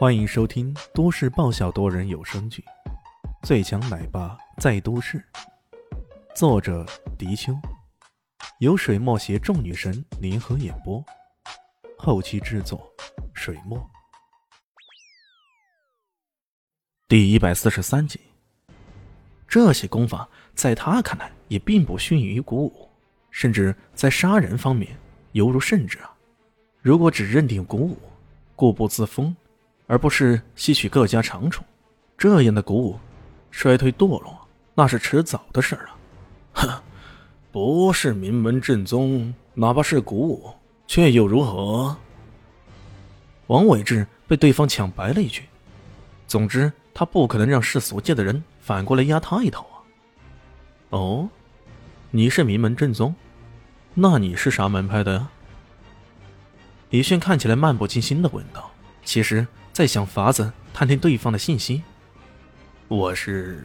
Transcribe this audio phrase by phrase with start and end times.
[0.00, 2.64] 欢迎收听都市爆笑多人有声剧
[3.46, 5.18] 《最强奶爸在都市》，
[6.34, 6.86] 作者：
[7.18, 7.52] 迪秋，
[8.60, 11.04] 由水墨携众女神联合演播，
[11.98, 12.90] 后期制作：
[13.34, 13.78] 水墨。
[17.06, 18.18] 第一百四十三集，
[19.46, 22.88] 这些功法在他看来也并不逊于鼓舞，
[23.30, 24.96] 甚至在杀人方面
[25.32, 26.10] 犹如甚至啊！
[26.80, 27.98] 如果只认定鼓舞，
[28.56, 29.36] 固步自封。
[29.90, 31.64] 而不是吸取各家长处，
[32.16, 32.96] 这样的鼓舞，
[33.50, 34.38] 衰退堕落
[34.72, 35.90] 那是迟早的事了。
[36.52, 36.82] 哼，
[37.50, 40.48] 不是名门正宗，哪怕是鼓舞，
[40.86, 41.96] 却又如何？
[43.48, 45.42] 王伟志被对方抢白了一句。
[46.28, 49.76] 总之，他不可能让世俗界的人反过来压他一头啊。
[50.90, 51.28] 哦，
[52.12, 53.12] 你是名门正宗，
[53.94, 55.28] 那你是啥门派的呀？
[56.90, 58.70] 李迅看起来漫不经心的问道。
[59.04, 59.44] 其实。
[59.72, 61.82] 在想法子探听对方的信息。
[62.88, 63.64] 我是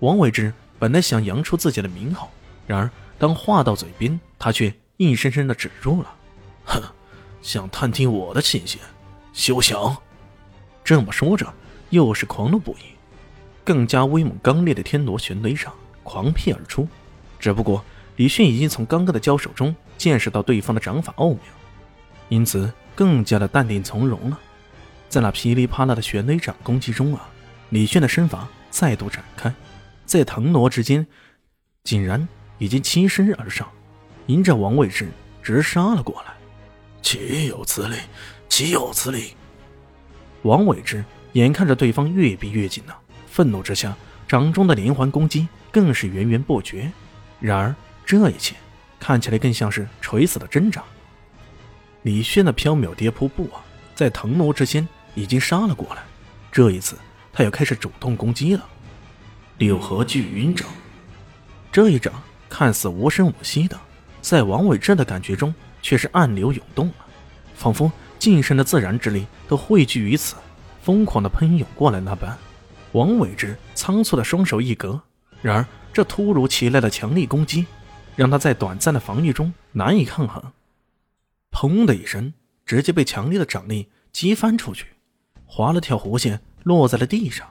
[0.00, 2.30] 王伟之，本来想扬出自己的名号，
[2.66, 6.14] 然而当话到嘴边，他却硬生生的止住了。
[6.66, 6.82] 哼，
[7.40, 8.78] 想探听我的信息，
[9.32, 9.96] 休想！
[10.84, 11.52] 这么说着，
[11.88, 12.94] 又是狂怒不已，
[13.64, 15.72] 更加威猛刚烈的天罗玄雷掌
[16.02, 16.86] 狂劈而出。
[17.38, 17.82] 只不过
[18.16, 21.40] 李迅已经从刚刚的交手中见识到对方的掌法奥妙，
[22.28, 24.38] 因此更加的淡定从容了。
[25.12, 27.28] 在那噼里啪啦的玄雷掌攻击中啊，
[27.68, 29.52] 李炫的身法再度展开，
[30.06, 31.06] 在腾挪之间，
[31.84, 33.68] 竟然已经欺身而上，
[34.28, 35.10] 迎着王伟志
[35.42, 36.32] 直杀了过来。
[37.02, 37.96] 岂有此理！
[38.48, 39.34] 岂有此理！
[40.44, 41.04] 王伟志
[41.34, 42.94] 眼看着对方越逼越近呢，
[43.26, 43.94] 愤怒之下，
[44.26, 46.90] 掌中的连环攻击更是源源不绝。
[47.38, 47.74] 然而
[48.06, 48.56] 这一切
[48.98, 50.82] 看起来更像是垂死的挣扎。
[52.00, 53.60] 李炫的飘渺跌扑步啊，
[53.94, 54.88] 在腾挪之间。
[55.14, 56.02] 已经杀了过来，
[56.50, 56.96] 这一次
[57.32, 58.68] 他又开始主动攻击了。
[59.58, 60.66] 六合聚云掌，
[61.70, 62.12] 这一掌
[62.48, 63.78] 看似无声无息的，
[64.20, 67.06] 在王伟志的感觉中却是暗流涌动啊，
[67.54, 70.36] 仿佛近身的自然之力都汇聚于此，
[70.82, 72.36] 疯狂的喷涌过来那般。
[72.92, 75.00] 王伟志仓促的双手一格，
[75.40, 77.66] 然而这突如其来的强力攻击，
[78.16, 80.42] 让他在短暂的防御中难以抗衡。
[81.50, 82.32] 砰的一声，
[82.66, 84.86] 直接被强烈的掌力击翻出去。
[85.54, 87.46] 划了条弧线，落在了地上，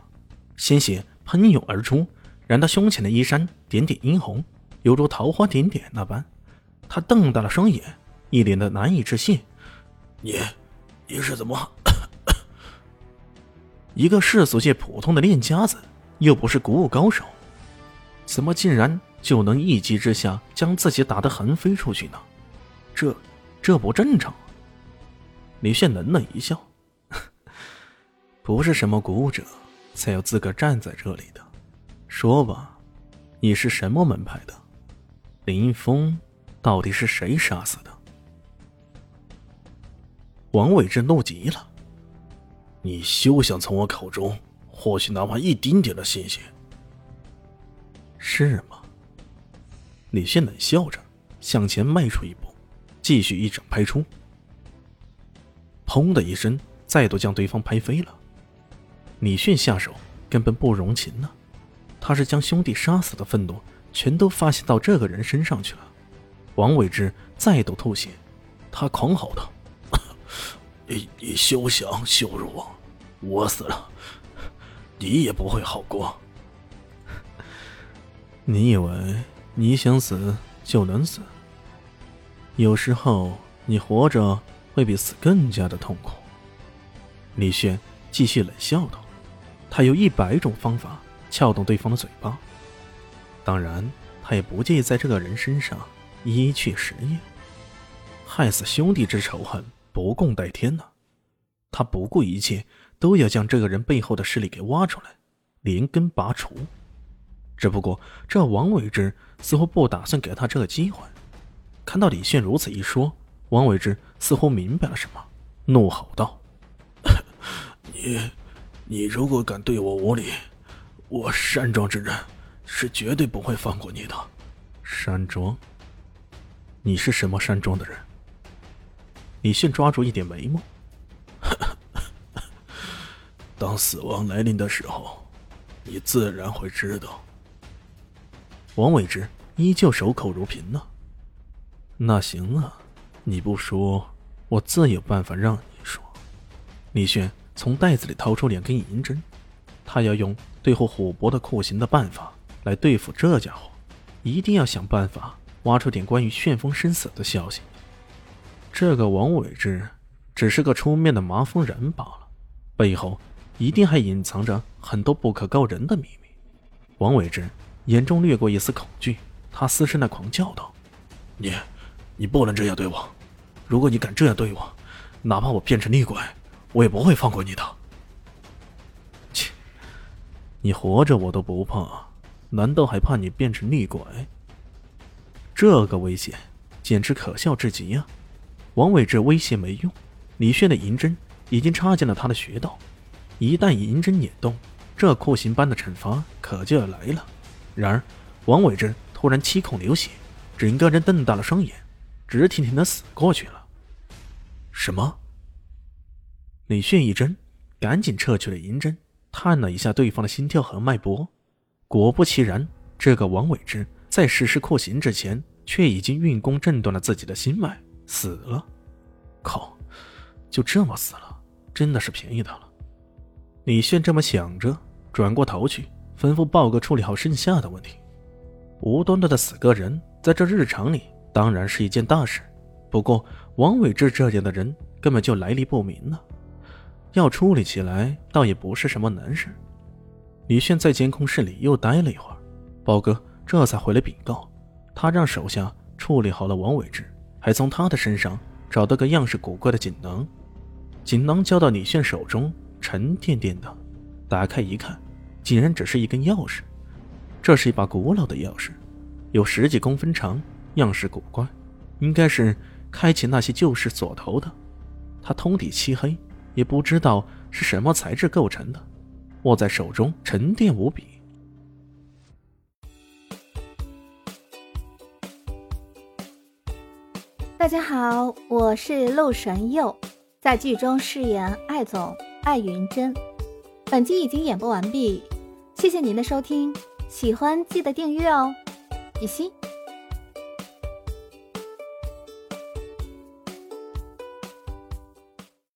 [0.57, 2.07] 鲜血喷涌而出，
[2.47, 4.43] 染他胸前的衣衫点点殷红，
[4.81, 6.25] 犹如桃花点点那般。
[6.89, 7.83] 他瞪大了双眼，
[8.31, 9.39] 一脸的难以置信
[10.19, 10.39] ：“你，
[11.05, 11.55] 你是怎么？
[13.93, 15.77] 一个世俗界普通的练家子，
[16.17, 17.23] 又不是古舞高手，
[18.25, 22.17] 怎么竟然就能一击之下将自己打得横飞出去呢？
[22.95, 23.15] 这，
[23.61, 24.33] 这不正常。”
[25.61, 26.59] 李炫冷冷一笑。
[28.43, 29.43] 不是什么鼓舞者，
[29.93, 31.41] 才有资格站在这里的。
[32.07, 32.77] 说吧，
[33.39, 34.53] 你是什么门派的？
[35.45, 36.17] 林峰
[36.61, 37.91] 到底是谁杀死的？
[40.51, 41.67] 王伟志怒极了。
[42.81, 44.37] 你休想从我口中
[44.67, 46.41] 获取哪怕一丁点的信息。
[48.17, 48.81] 是吗？
[50.09, 50.99] 李现冷笑着
[51.39, 52.53] 向前迈出一步，
[53.01, 54.03] 继续一掌拍出。
[55.85, 58.15] 砰的一声，再度将对方拍飞了。
[59.21, 59.93] 李迅下手
[60.29, 61.29] 根本不容情呢，
[61.99, 63.61] 他是将兄弟杀死的愤怒
[63.93, 65.79] 全都发泄到这个人身上去了。
[66.55, 68.09] 王伟之再度吐血，
[68.71, 69.51] 他狂吼道
[70.87, 72.71] ：“你你休想羞辱我！
[73.21, 73.89] 我死了，
[74.97, 76.19] 你也不会好过。
[78.43, 79.15] 你以为
[79.53, 81.21] 你想死就能死？
[82.55, 83.37] 有时候
[83.67, 84.39] 你活着
[84.73, 86.13] 会比死更加的痛苦。”
[87.37, 87.79] 李炫
[88.09, 89.00] 继续冷笑道。
[89.73, 92.37] 他有一百种方法撬动对方的嘴巴，
[93.45, 93.89] 当然，
[94.21, 95.79] 他也不介意在这个人身上
[96.25, 97.17] 一去实验。
[98.25, 100.83] 害死兄弟之仇恨，不共戴天呐。
[101.71, 102.65] 他不顾一切
[102.99, 105.11] 都要将这个人背后的势力给挖出来，
[105.61, 106.53] 连根拔除。
[107.55, 107.97] 只不过，
[108.27, 111.01] 这王伟之似乎不打算给他这个机会。
[111.85, 113.13] 看到李炫如此一说，
[113.49, 115.23] 王伟之似乎明白了什么，
[115.63, 116.37] 怒吼道
[117.93, 118.19] ：“你！”
[118.91, 120.33] 你如果敢对我无礼，
[121.07, 122.13] 我山庄之人
[122.65, 124.13] 是绝对不会放过你的。
[124.83, 125.55] 山庄？
[126.81, 127.97] 你是什么山庄的人？
[129.43, 130.61] 李迅抓住一点眉毛。
[133.57, 135.25] 当死亡来临的时候，
[135.85, 137.23] 你自然会知道。
[138.75, 140.83] 王伟之依旧守口如瓶呢。
[141.95, 142.77] 那行啊，
[143.23, 144.13] 你不说，
[144.49, 146.03] 我自有办法让你说。
[146.91, 147.31] 李迅。
[147.61, 149.21] 从袋子里掏出两根银针，
[149.85, 153.69] 他要用对付虎伯的酷刑的办法来对付这家伙，
[154.23, 157.61] 一定要想办法挖出点关于旋风生死的消息。
[158.73, 159.87] 这个王伟之
[160.33, 162.27] 只是个出面的麻风人罢了，
[162.75, 163.21] 背后
[163.59, 166.29] 一定还隐藏着很多不可告人的秘密。
[166.97, 167.47] 王伟之
[167.85, 169.17] 眼中掠过一丝恐惧，
[169.51, 170.73] 他嘶声的狂叫道
[171.37, 171.53] ：“你，
[172.17, 173.07] 你不能这样对我！
[173.67, 174.75] 如果你敢这样对我，
[175.21, 176.17] 哪怕我变成厉鬼，
[176.73, 177.63] 我也不会放过你的。”
[179.33, 179.51] 切，
[180.61, 182.07] 你活着我都不怕，
[182.49, 184.01] 难道还怕你变成厉鬼？
[185.53, 186.33] 这个威胁
[186.81, 188.05] 简直可笑至极呀！
[188.75, 189.91] 王伟志威胁没用，
[190.37, 191.15] 李炫的银针
[191.49, 192.79] 已经插进了他的穴道，
[193.37, 194.57] 一旦银针捻动，
[194.95, 197.25] 这酷刑般的惩罚可就要来了。
[197.75, 198.01] 然而，
[198.45, 200.09] 王伟志突然七孔流血，
[200.57, 201.75] 整个人瞪大了双眼，
[202.27, 203.65] 直挺挺的死过去了。
[204.71, 205.17] 什么？
[206.71, 207.35] 李炫一怔，
[207.81, 208.97] 赶紧撤去了银针，
[209.29, 211.27] 探了一下对方的心跳和脉搏，
[211.89, 212.65] 果不其然，
[212.97, 217.77] 这个王伟之在实施酷刑之前，却已经运功震断了自己的心脉。
[218.07, 218.65] 死了，
[219.41, 219.77] 靠！
[220.49, 221.37] 就这么死了，
[221.73, 222.69] 真的是便宜他了。
[223.65, 224.73] 李炫这么想着，
[225.11, 227.97] 转过头去吩咐豹哥处理好剩下的问题。
[228.79, 231.01] 无端端的死个人，在这日常里
[231.33, 232.39] 当然是一件大事。
[232.89, 233.25] 不过
[233.57, 236.17] 王伟志这样的人根本就来历不明呢，
[237.13, 239.49] 要处理起来倒也不是什么难事。
[240.47, 242.37] 李炫在监控室里又待了一会儿，
[242.83, 244.49] 豹哥这才回来禀告，
[244.95, 247.03] 他让手下处理好了王伟志。
[247.39, 248.37] 还从他的身上
[248.69, 250.27] 找到个样式古怪的锦囊，
[251.03, 253.77] 锦囊交到李炫手中，沉甸甸的。
[254.29, 254.99] 打开一看，
[255.43, 256.61] 竟然只是一根钥匙。
[257.41, 258.69] 这是一把古老的钥匙，
[259.31, 260.41] 有十几公分长，
[260.75, 261.45] 样式古怪，
[261.99, 262.55] 应该是
[262.91, 264.51] 开启那些旧式锁头的。
[265.21, 266.15] 它通体漆黑，
[266.53, 268.81] 也不知道是什么材质构成的，
[269.43, 271.05] 握在手中沉甸无比。
[277.57, 279.95] 大家好，我是陆神佑，
[280.41, 283.13] 在剧中饰演艾总艾云珍。
[283.85, 285.21] 本集已经演播完毕，
[285.75, 286.73] 谢谢您的收听，
[287.07, 288.53] 喜欢记得订阅哦，
[289.19, 289.51] 比心。